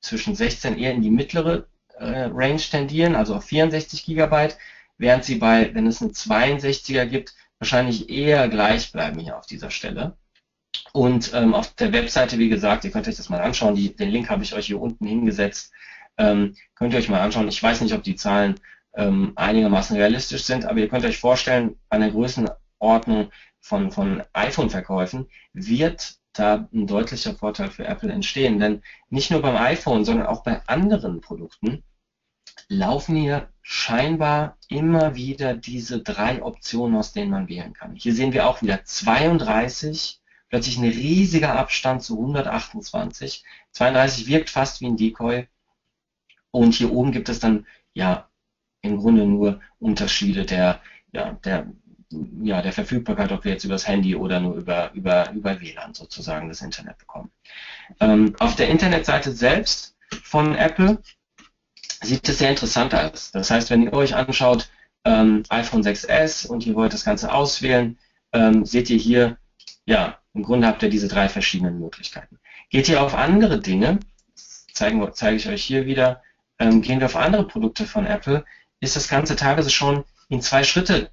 [0.00, 1.66] zwischen 16 eher in die mittlere
[1.98, 4.56] äh, Range tendieren, also auf 64 Gigabyte,
[4.96, 9.70] während sie bei, wenn es eine 62er gibt, wahrscheinlich eher gleich bleiben hier auf dieser
[9.70, 10.16] Stelle.
[10.92, 14.10] Und ähm, auf der Webseite, wie gesagt, ihr könnt euch das mal anschauen, die, den
[14.10, 15.72] Link habe ich euch hier unten hingesetzt,
[16.16, 17.48] ähm, könnt ihr euch mal anschauen.
[17.48, 18.58] Ich weiß nicht, ob die Zahlen
[18.94, 23.30] ähm, einigermaßen realistisch sind, aber ihr könnt euch vorstellen, bei einer Größenordnung
[23.60, 28.58] von, von iPhone-Verkäufen wird da ein deutlicher Vorteil für Apple entstehen.
[28.58, 31.84] Denn nicht nur beim iPhone, sondern auch bei anderen Produkten
[32.68, 37.94] laufen hier scheinbar immer wieder diese drei Optionen, aus denen man wählen kann.
[37.94, 43.44] Hier sehen wir auch wieder 32, plötzlich ein riesiger Abstand zu 128.
[43.72, 45.46] 32 wirkt fast wie ein Decoy.
[46.50, 48.28] Und hier oben gibt es dann ja
[48.82, 50.80] im Grunde nur Unterschiede der,
[51.12, 51.72] ja, der
[52.42, 56.48] ja, der Verfügbarkeit, ob wir jetzt übers Handy oder nur über, über, über WLAN sozusagen
[56.48, 57.30] das Internet bekommen.
[58.00, 61.00] Ähm, auf der Internetseite selbst von Apple
[62.02, 63.30] sieht es sehr interessant aus.
[63.30, 64.70] Das heißt, wenn ihr euch anschaut,
[65.04, 67.98] ähm, iPhone 6s und ihr wollt das Ganze auswählen,
[68.32, 69.36] ähm, seht ihr hier,
[69.84, 72.38] ja, im Grunde habt ihr diese drei verschiedenen Möglichkeiten.
[72.70, 74.00] Geht ihr auf andere Dinge,
[74.72, 76.22] zeigen, zeige ich euch hier wieder,
[76.58, 78.44] ähm, gehen wir auf andere Produkte von Apple,
[78.80, 81.10] ist das Ganze teilweise schon in zwei Schritte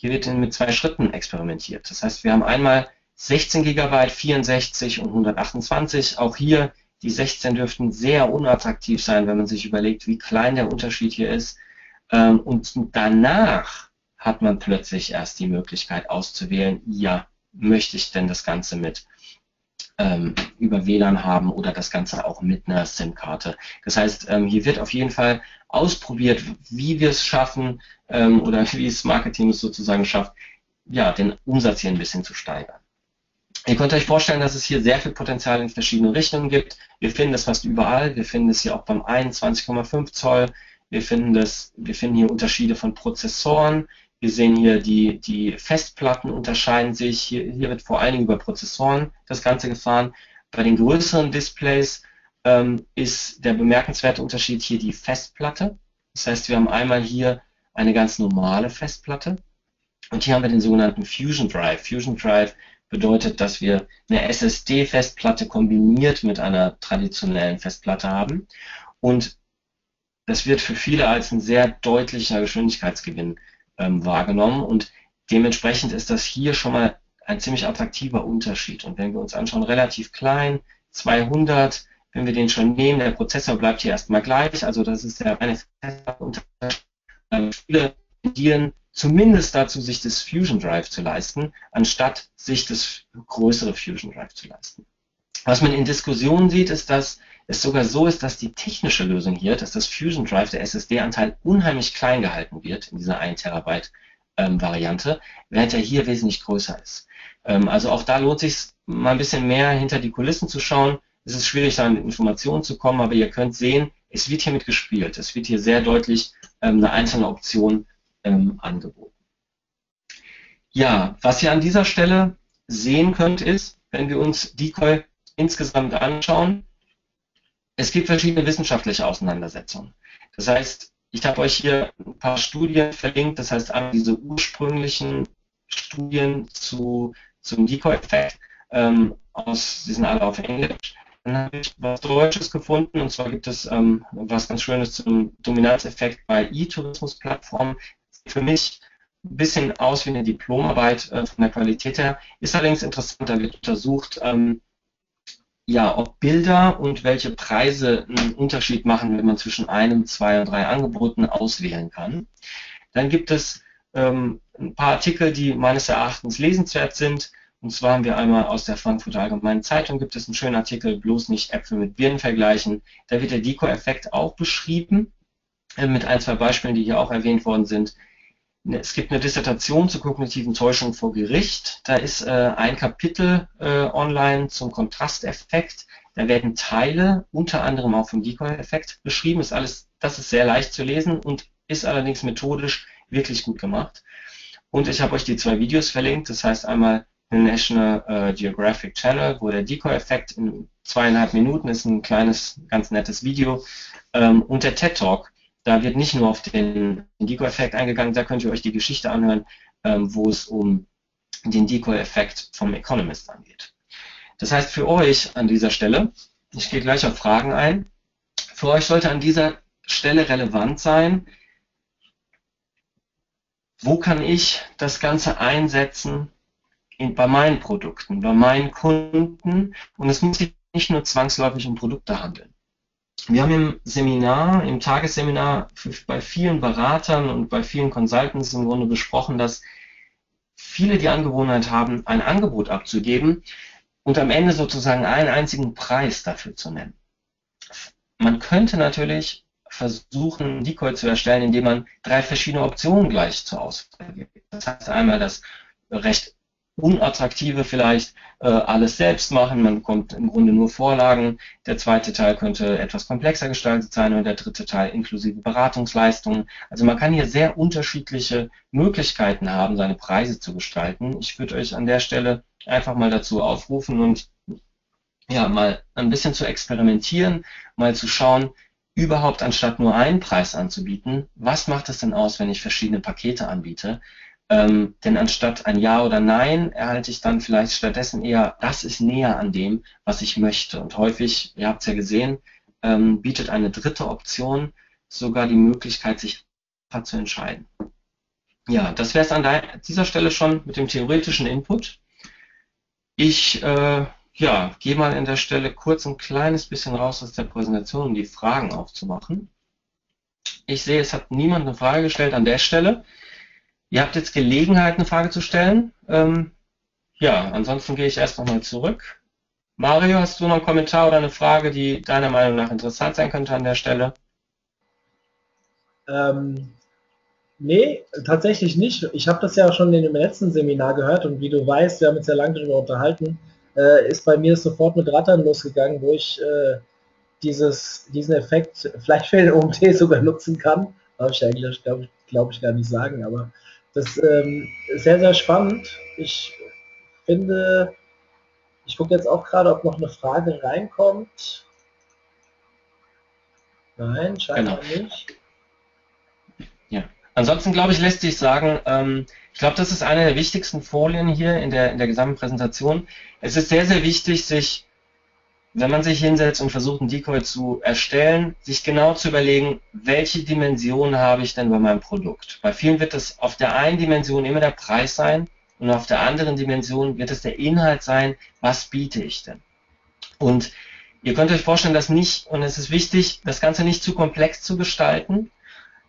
[0.00, 1.90] hier wird mit zwei Schritten experimentiert.
[1.90, 6.18] Das heißt, wir haben einmal 16 GB, 64 und 128.
[6.18, 10.72] Auch hier, die 16 dürften sehr unattraktiv sein, wenn man sich überlegt, wie klein der
[10.72, 11.58] Unterschied hier ist.
[12.10, 18.42] Ähm, und danach hat man plötzlich erst die Möglichkeit auszuwählen, ja, möchte ich denn das
[18.42, 19.04] Ganze mit
[20.00, 23.56] ähm, über WLAN haben oder das Ganze auch mit einer SIM-Karte.
[23.84, 28.64] Das heißt, ähm, hier wird auf jeden Fall ausprobiert, wie wir es schaffen ähm, oder
[28.72, 30.32] wie es Marketing sozusagen schafft,
[30.86, 32.80] ja, den Umsatz hier ein bisschen zu steigern.
[33.66, 36.78] Ihr könnt euch vorstellen, dass es hier sehr viel Potenzial in verschiedene Richtungen gibt.
[36.98, 38.16] Wir finden das fast überall.
[38.16, 40.46] Wir finden es hier auch beim 21,5 Zoll.
[40.88, 43.86] Wir finden, das, wir finden hier Unterschiede von Prozessoren.
[44.20, 47.22] Wir sehen hier, die, die Festplatten unterscheiden sich.
[47.22, 50.14] Hier, hier wird vor allen Dingen über Prozessoren das Ganze gefahren.
[50.50, 52.02] Bei den größeren Displays
[52.44, 55.78] ähm, ist der bemerkenswerte Unterschied hier die Festplatte.
[56.14, 57.40] Das heißt, wir haben einmal hier
[57.72, 59.36] eine ganz normale Festplatte
[60.10, 61.86] und hier haben wir den sogenannten Fusion Drive.
[61.86, 62.54] Fusion Drive
[62.88, 68.48] bedeutet, dass wir eine SSD-Festplatte kombiniert mit einer traditionellen Festplatte haben
[69.00, 69.38] und
[70.26, 73.38] das wird für viele als ein sehr deutlicher Geschwindigkeitsgewinn
[73.80, 74.92] ähm, wahrgenommen und
[75.30, 78.84] dementsprechend ist das hier schon mal ein ziemlich attraktiver Unterschied.
[78.84, 83.56] Und wenn wir uns anschauen, relativ klein, 200, wenn wir den schon nehmen, der Prozessor
[83.56, 85.58] bleibt hier erstmal gleich, also das ist der reine
[86.18, 86.84] Unterschied.
[87.30, 93.74] Ähm, viele tendieren zumindest dazu, sich das Fusion Drive zu leisten, anstatt sich das größere
[93.74, 94.84] Fusion Drive zu leisten.
[95.44, 99.34] Was man in Diskussionen sieht, ist, dass es sogar so ist, dass die technische Lösung
[99.34, 103.90] hier, dass das Fusion Drive, der SSD-Anteil, unheimlich klein gehalten wird in dieser 1 Terabyte
[104.36, 107.08] ähm, Variante, während er hier wesentlich größer ist.
[107.44, 110.98] Ähm, also auch da lohnt sich mal ein bisschen mehr hinter die Kulissen zu schauen.
[111.24, 114.64] Es ist schwierig, da an Informationen zu kommen, aber ihr könnt sehen, es wird hiermit
[114.64, 115.18] gespielt.
[115.18, 116.32] Es wird hier sehr deutlich
[116.62, 117.84] ähm, eine einzelne Option
[118.22, 119.16] ähm, angeboten.
[120.70, 122.36] Ja, was ihr an dieser Stelle
[122.68, 125.02] sehen könnt, ist, wenn wir uns Decoy
[125.34, 126.64] insgesamt anschauen,
[127.80, 129.94] es gibt verschiedene wissenschaftliche Auseinandersetzungen.
[130.36, 135.26] Das heißt, ich habe euch hier ein paar Studien verlinkt, das heißt einmal diese ursprünglichen
[135.66, 138.38] Studien zu, zum Decoy-Effekt,
[138.70, 139.14] ähm,
[139.46, 140.94] die sind alle auf Englisch.
[141.24, 145.34] Dann habe ich was Deutsches gefunden und zwar gibt es ähm, was ganz Schönes zum
[145.38, 147.76] Dominanzeffekt bei E-Tourismus-Plattformen.
[148.26, 148.80] Für mich
[149.24, 152.18] ein bisschen aus wie eine Diplomarbeit äh, von der Qualität her.
[152.40, 154.60] Ist allerdings interessant, da wird untersucht, ähm,
[155.70, 160.48] ja, ob Bilder und welche Preise einen Unterschied machen, wenn man zwischen einem, zwei und
[160.48, 162.26] drei Angeboten auswählen kann.
[162.92, 163.62] Dann gibt es
[163.94, 167.30] ähm, ein paar Artikel, die meines Erachtens lesenswert sind.
[167.60, 170.96] Und zwar haben wir einmal aus der Frankfurter Allgemeinen Zeitung gibt es einen schönen Artikel,
[170.96, 172.82] bloß nicht Äpfel mit Birnen vergleichen.
[173.06, 175.12] Da wird der Deco-Effekt auch beschrieben,
[175.76, 177.94] äh, mit ein, zwei Beispielen, die hier auch erwähnt worden sind.
[178.68, 181.80] Es gibt eine Dissertation zur kognitiven Täuschung vor Gericht.
[181.84, 185.86] Da ist äh, ein Kapitel äh, online zum Kontrasteffekt.
[186.14, 189.40] Da werden Teile, unter anderem auch vom Decoy-Effekt, beschrieben.
[189.40, 194.02] Ist alles, das ist sehr leicht zu lesen und ist allerdings methodisch wirklich gut gemacht.
[194.70, 196.28] Und ich habe euch die zwei Videos verlinkt.
[196.28, 201.86] Das heißt einmal den National äh, Geographic Channel, wo der Decoy-Effekt in zweieinhalb Minuten ist
[201.86, 203.64] ein kleines, ganz nettes Video.
[204.12, 205.32] Ähm, und der TED Talk,
[205.70, 209.46] da wird nicht nur auf den Decoy-Effekt eingegangen, da könnt ihr euch die Geschichte anhören,
[209.84, 210.88] ähm, wo es um
[211.44, 213.72] den Decoy-Effekt vom Economist angeht.
[214.38, 216.12] Das heißt für euch an dieser Stelle,
[216.52, 217.88] ich gehe gleich auf Fragen ein,
[218.36, 221.28] für euch sollte an dieser Stelle relevant sein,
[223.80, 226.32] wo kann ich das Ganze einsetzen
[226.98, 231.76] in, bei meinen Produkten, bei meinen Kunden und es muss sich nicht nur zwangsläufig um
[231.76, 232.52] Produkte handeln.
[233.28, 235.68] Wir haben im Seminar, im Tagesseminar
[236.06, 239.62] bei vielen Beratern und bei vielen Consultants im Grunde besprochen, dass
[240.56, 243.42] viele die Angewohnheit haben, ein Angebot abzugeben
[244.02, 246.94] und am Ende sozusagen einen einzigen Preis dafür zu nennen.
[248.18, 254.12] Man könnte natürlich versuchen, Decoy zu erstellen, indem man drei verschiedene Optionen gleich zur Auswahl
[254.12, 254.44] gibt.
[254.50, 255.42] Das heißt einmal das
[255.90, 256.34] recht
[256.82, 259.62] unattraktive vielleicht äh, alles selbst machen.
[259.62, 261.38] Man bekommt im Grunde nur Vorlagen.
[261.66, 266.48] Der zweite Teil könnte etwas komplexer gestaltet sein und der dritte Teil inklusive Beratungsleistungen.
[266.70, 271.16] Also man kann hier sehr unterschiedliche Möglichkeiten haben, seine Preise zu gestalten.
[271.20, 274.28] Ich würde euch an der Stelle einfach mal dazu aufrufen und
[275.28, 277.44] ja, mal ein bisschen zu experimentieren,
[277.76, 278.50] mal zu schauen,
[278.94, 283.48] überhaupt anstatt nur einen Preis anzubieten, was macht es denn aus, wenn ich verschiedene Pakete
[283.48, 284.00] anbiete?
[284.50, 289.00] Ähm, denn anstatt ein Ja oder Nein erhalte ich dann vielleicht stattdessen eher, das ist
[289.00, 290.80] näher an dem, was ich möchte.
[290.80, 292.38] Und häufig, ihr habt es ja gesehen,
[292.82, 294.72] ähm, bietet eine dritte Option
[295.08, 296.44] sogar die Möglichkeit, sich
[297.04, 297.68] zu entscheiden.
[298.68, 299.46] Ja, das wäre es an
[299.86, 302.00] dieser Stelle schon mit dem theoretischen Input.
[303.14, 307.44] Ich äh, ja, gehe mal an der Stelle kurz ein kleines bisschen raus aus der
[307.44, 309.50] Präsentation, um die Fragen aufzumachen.
[310.66, 313.04] Ich sehe, es hat niemand eine Frage gestellt an der Stelle.
[313.90, 315.92] Ihr habt jetzt Gelegenheit, eine Frage zu stellen.
[316.08, 316.52] Ähm,
[317.18, 319.20] ja, ansonsten gehe ich erst nochmal zurück.
[319.76, 323.30] Mario, hast du noch einen Kommentar oder eine Frage, die deiner Meinung nach interessant sein
[323.30, 324.14] könnte an der Stelle?
[326.08, 326.72] Ähm,
[327.58, 329.08] nee, tatsächlich nicht.
[329.12, 332.08] Ich habe das ja schon in dem letzten Seminar gehört und wie du weißt, wir
[332.08, 333.38] haben uns ja lange darüber unterhalten,
[333.76, 336.78] äh, ist bei mir sofort mit Rattern losgegangen, wo ich äh,
[337.42, 340.94] dieses, diesen Effekt vielleicht für den OMT sogar nutzen kann.
[341.18, 343.50] Darf ich eigentlich, glaube ich, glaub ich, gar nicht sagen, aber
[343.94, 345.98] das ähm, ist sehr, sehr spannend.
[346.16, 346.52] Ich
[347.24, 347.94] finde,
[348.86, 351.66] ich gucke jetzt auch gerade, ob noch eine Frage reinkommt.
[353.96, 355.02] Nein, scheinbar genau.
[355.04, 355.36] nicht.
[356.88, 357.04] Ja.
[357.34, 361.28] Ansonsten glaube ich, lässt sich sagen, ähm, ich glaube, das ist eine der wichtigsten Folien
[361.28, 363.06] hier in der, in der gesamten Präsentation.
[363.40, 364.86] Es ist sehr, sehr wichtig, sich
[365.72, 370.42] wenn man sich hinsetzt und versucht, einen Decoy zu erstellen, sich genau zu überlegen, welche
[370.42, 372.58] Dimension habe ich denn bei meinem Produkt.
[372.60, 376.20] Bei vielen wird es auf der einen Dimension immer der Preis sein und auf der
[376.20, 379.60] anderen Dimension wird es der Inhalt sein, was biete ich denn.
[380.38, 380.72] Und
[381.22, 384.62] ihr könnt euch vorstellen, dass nicht, und es ist wichtig, das Ganze nicht zu komplex
[384.62, 385.50] zu gestalten,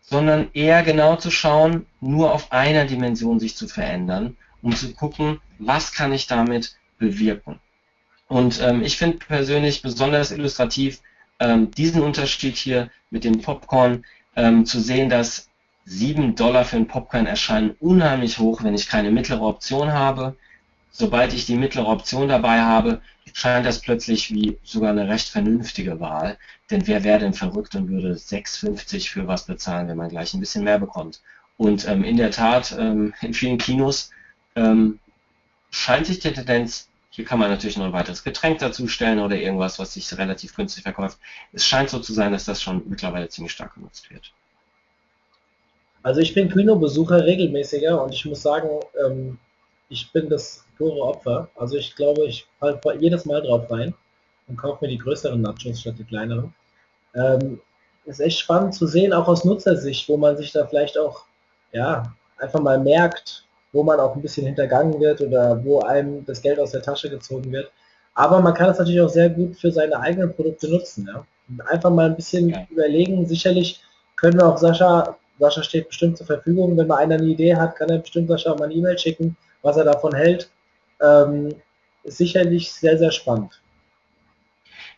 [0.01, 5.39] sondern eher genau zu schauen, nur auf einer Dimension sich zu verändern, um zu gucken,
[5.59, 7.59] was kann ich damit bewirken.
[8.31, 11.01] Und ähm, ich finde persönlich besonders illustrativ
[11.41, 14.05] ähm, diesen Unterschied hier mit dem Popcorn
[14.37, 15.49] ähm, zu sehen, dass
[15.83, 20.37] 7 Dollar für ein Popcorn erscheinen unheimlich hoch, wenn ich keine mittlere Option habe.
[20.91, 23.01] Sobald ich die mittlere Option dabei habe,
[23.33, 26.37] scheint das plötzlich wie sogar eine recht vernünftige Wahl.
[26.69, 30.39] Denn wer wäre denn verrückt und würde 6,50 für was bezahlen, wenn man gleich ein
[30.39, 31.19] bisschen mehr bekommt?
[31.57, 34.09] Und ähm, in der Tat, ähm, in vielen Kinos
[34.55, 34.99] ähm,
[35.69, 39.77] scheint sich die Tendenz, hier kann man natürlich noch ein weiteres Getränk dazustellen oder irgendwas,
[39.79, 41.19] was sich relativ günstig verkauft.
[41.51, 44.31] Es scheint so zu sein, dass das schon mittlerweile ziemlich stark genutzt wird.
[46.03, 48.69] Also ich bin Kino-Besucher regelmäßiger und ich muss sagen,
[49.05, 49.37] ähm,
[49.89, 51.49] ich bin das pure Opfer.
[51.55, 53.93] Also ich glaube, ich falle jedes Mal drauf rein
[54.47, 56.53] und kaufe mir die größeren Nachos statt die kleineren.
[57.13, 57.59] Ähm,
[58.05, 61.25] ist echt spannend zu sehen, auch aus Nutzersicht, wo man sich da vielleicht auch
[61.73, 66.41] ja, einfach mal merkt, wo man auch ein bisschen hintergangen wird oder wo einem das
[66.41, 67.71] Geld aus der Tasche gezogen wird.
[68.13, 71.07] Aber man kann es natürlich auch sehr gut für seine eigenen Produkte nutzen.
[71.07, 71.25] Ja?
[71.69, 72.65] einfach mal ein bisschen ja.
[72.69, 73.25] überlegen.
[73.25, 73.81] Sicherlich
[74.15, 76.77] können wir auch Sascha Sascha steht bestimmt zur Verfügung.
[76.77, 79.75] Wenn mal einer eine Idee hat, kann er bestimmt Sascha mal eine E-Mail schicken, was
[79.77, 80.49] er davon hält.
[81.01, 81.55] Ähm,
[82.03, 83.59] ist sicherlich sehr, sehr spannend.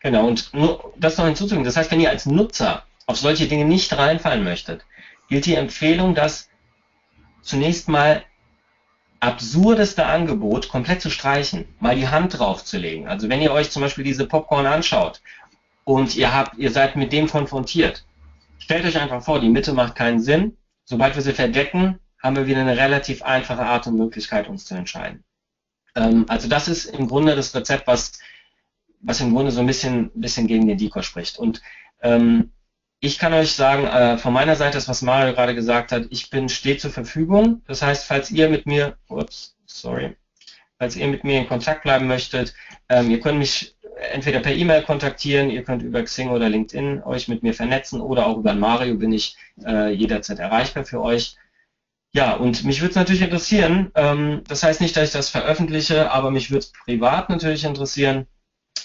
[0.02, 1.64] Genau, und nur das noch hinzuzufügen.
[1.64, 4.84] Das heißt, wenn ihr als Nutzer auf solche Dinge nicht reinfallen möchtet,
[5.28, 6.48] gilt die Empfehlung, das
[7.40, 8.22] zunächst mal
[9.24, 13.08] absurdeste Angebot komplett zu streichen, mal die Hand drauf zu legen.
[13.08, 15.20] Also wenn ihr euch zum Beispiel diese Popcorn anschaut
[15.84, 18.04] und ihr habt, ihr seid mit dem konfrontiert,
[18.64, 20.56] Stellt euch einfach vor, die Mitte macht keinen Sinn.
[20.86, 24.74] Sobald wir sie verdecken, haben wir wieder eine relativ einfache Art und Möglichkeit, uns zu
[24.74, 25.22] entscheiden.
[25.94, 28.18] Ähm, also das ist im Grunde das Rezept, was,
[29.00, 31.38] was im Grunde so ein bisschen, bisschen gegen den Decoy spricht.
[31.38, 31.60] Und
[32.00, 32.52] ähm,
[33.00, 36.30] ich kann euch sagen, äh, von meiner Seite, das was Mario gerade gesagt hat, ich
[36.30, 37.62] bin steht zur Verfügung.
[37.66, 40.16] Das heißt, falls ihr mit mir, ups, sorry,
[40.78, 42.54] falls ihr mit mir in Kontakt bleiben möchtet,
[42.88, 43.76] ähm, ihr könnt mich
[44.12, 48.26] entweder per E-Mail kontaktieren, ihr könnt über Xing oder LinkedIn euch mit mir vernetzen oder
[48.26, 51.36] auch über Mario bin ich äh, jederzeit erreichbar für euch.
[52.12, 56.12] Ja, und mich würde es natürlich interessieren, ähm, das heißt nicht, dass ich das veröffentliche,
[56.12, 58.26] aber mich würde es privat natürlich interessieren,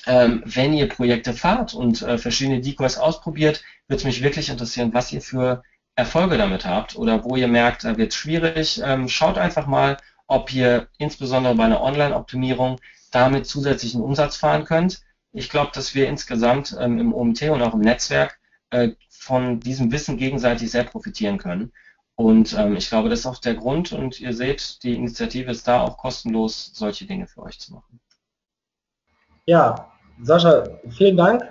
[0.05, 4.93] ähm, wenn ihr Projekte fahrt und äh, verschiedene Decoys ausprobiert, würde es mich wirklich interessieren,
[4.93, 5.63] was ihr für
[5.95, 8.81] Erfolge damit habt oder wo ihr merkt, da wird schwierig.
[8.83, 9.97] Ähm, schaut einfach mal,
[10.27, 12.79] ob ihr insbesondere bei einer Online-Optimierung
[13.11, 15.01] damit zusätzlichen Umsatz fahren könnt.
[15.31, 19.91] Ich glaube, dass wir insgesamt ähm, im OMT und auch im Netzwerk äh, von diesem
[19.91, 21.71] Wissen gegenseitig sehr profitieren können.
[22.15, 23.91] Und ähm, ich glaube, das ist auch der Grund.
[23.91, 27.99] Und ihr seht, die Initiative ist da auch kostenlos, solche Dinge für euch zu machen.
[29.49, 29.87] Ja,
[30.21, 31.41] Sascha, vielen Dank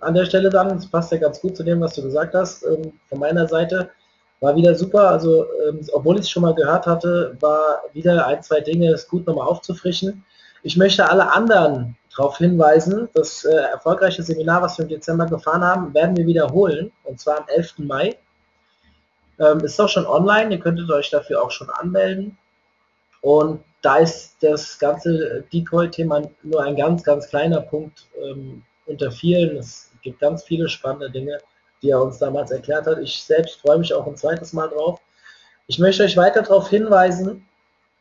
[0.00, 0.76] an der Stelle dann.
[0.76, 2.64] Es passt ja ganz gut zu dem, was du gesagt hast.
[2.64, 3.90] Ähm, von meiner Seite
[4.40, 5.10] war wieder super.
[5.10, 9.06] Also, ähm, obwohl ich es schon mal gehört hatte, war wieder ein, zwei Dinge, es
[9.06, 10.24] gut nochmal aufzufrischen.
[10.64, 15.62] Ich möchte alle anderen darauf hinweisen, das äh, erfolgreiche Seminar, was wir im Dezember gefahren
[15.62, 17.78] haben, werden wir wiederholen, und zwar am 11.
[17.78, 18.18] Mai.
[19.38, 22.36] Ähm, ist doch schon online, ihr könntet euch dafür auch schon anmelden.
[23.20, 29.58] Und da ist das ganze Decoy-Thema nur ein ganz, ganz kleiner Punkt ähm, unter vielen.
[29.58, 31.38] Es gibt ganz viele spannende Dinge,
[31.82, 32.98] die er uns damals erklärt hat.
[32.98, 35.00] Ich selbst freue mich auch ein zweites Mal drauf.
[35.66, 37.46] Ich möchte euch weiter darauf hinweisen,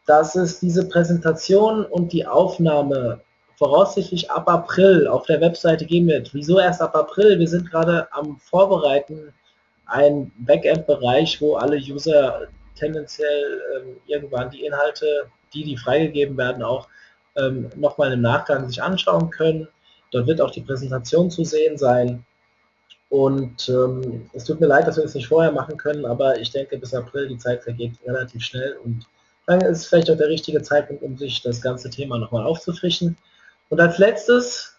[0.06, 3.20] dass es diese Präsentation und die Aufnahme
[3.58, 6.34] voraussichtlich ab April auf der Webseite geben wird.
[6.34, 7.40] Wieso erst ab April?
[7.40, 9.34] Wir sind gerade am Vorbereiten
[9.86, 16.88] ein Backend-Bereich, wo alle User tendenziell ähm, irgendwann die Inhalte, die, die freigegeben werden, auch
[17.36, 19.68] ähm, nochmal im Nachgang sich anschauen können.
[20.12, 22.26] Dort wird auch die Präsentation zu sehen sein.
[23.10, 26.52] Und ähm, es tut mir leid, dass wir das nicht vorher machen können, aber ich
[26.52, 29.06] denke, bis April die Zeit vergeht relativ schnell und
[29.46, 33.18] dann ist es vielleicht auch der richtige Zeitpunkt, um sich das ganze Thema nochmal aufzufrischen.
[33.70, 34.78] Und als letztes,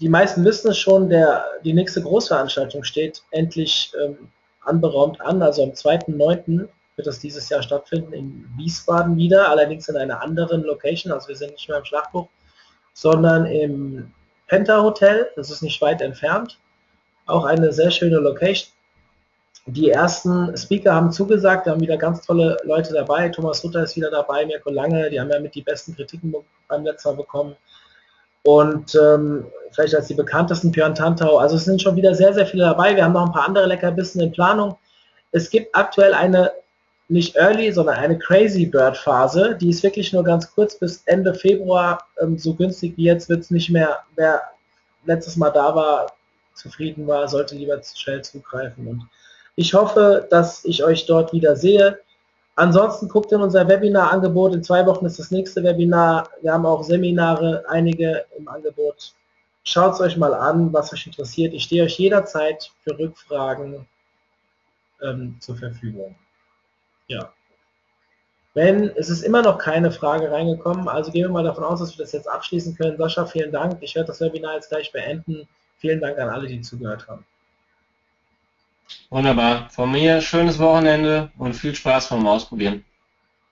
[0.00, 4.18] die meisten wissen es schon, der, die nächste Großveranstaltung steht endlich ähm,
[4.62, 5.42] anberaumt an.
[5.42, 6.68] Also am 2.9.
[6.96, 11.12] wird das dieses Jahr stattfinden in Wiesbaden wieder, allerdings in einer anderen Location.
[11.12, 12.28] Also wir sind nicht mehr im Schlachtbuch,
[12.92, 14.12] sondern im
[14.46, 15.30] Penta Hotel.
[15.36, 16.58] Das ist nicht weit entfernt.
[17.26, 18.72] Auch eine sehr schöne Location
[19.66, 23.28] die ersten Speaker haben zugesagt, wir haben wieder ganz tolle Leute dabei.
[23.28, 26.34] Thomas Rutter ist wieder dabei, Mirko Lange, die haben ja mit die besten Kritiken
[26.68, 27.56] beim letzten Mal bekommen.
[28.42, 31.38] Und ähm, vielleicht als die bekanntesten Björn Tantau.
[31.38, 32.96] Also es sind schon wieder sehr, sehr viele dabei.
[32.96, 34.76] Wir haben noch ein paar andere Leckerbissen in Planung.
[35.30, 36.50] Es gibt aktuell eine
[37.12, 39.56] nicht Early, sondern eine Crazy Bird Phase.
[39.60, 42.06] Die ist wirklich nur ganz kurz bis Ende Februar.
[42.20, 44.00] Ähm, so günstig wie jetzt wird es nicht mehr.
[44.16, 44.42] Wer
[45.04, 46.12] letztes Mal da war,
[46.54, 48.86] zufrieden war, sollte lieber schnell zugreifen.
[48.86, 49.08] Und
[49.56, 51.98] ich hoffe, dass ich euch dort wieder sehe.
[52.54, 54.54] Ansonsten guckt in unser Webinar-Angebot.
[54.54, 56.28] In zwei Wochen ist das nächste Webinar.
[56.40, 59.14] Wir haben auch Seminare, einige im Angebot.
[59.64, 61.52] Schaut es euch mal an, was euch interessiert.
[61.54, 63.86] Ich stehe euch jederzeit für Rückfragen
[65.02, 66.16] ähm, zur Verfügung.
[67.08, 67.32] Ja.
[68.54, 71.96] Wenn, es ist immer noch keine Frage reingekommen, also gehen wir mal davon aus, dass
[71.96, 72.98] wir das jetzt abschließen können.
[72.98, 73.78] Sascha, vielen Dank.
[73.80, 75.48] Ich werde das Webinar jetzt gleich beenden.
[75.78, 77.24] Vielen Dank an alle, die zugehört haben.
[79.08, 79.70] Wunderbar.
[79.70, 82.84] Von mir schönes Wochenende und viel Spaß beim Ausprobieren.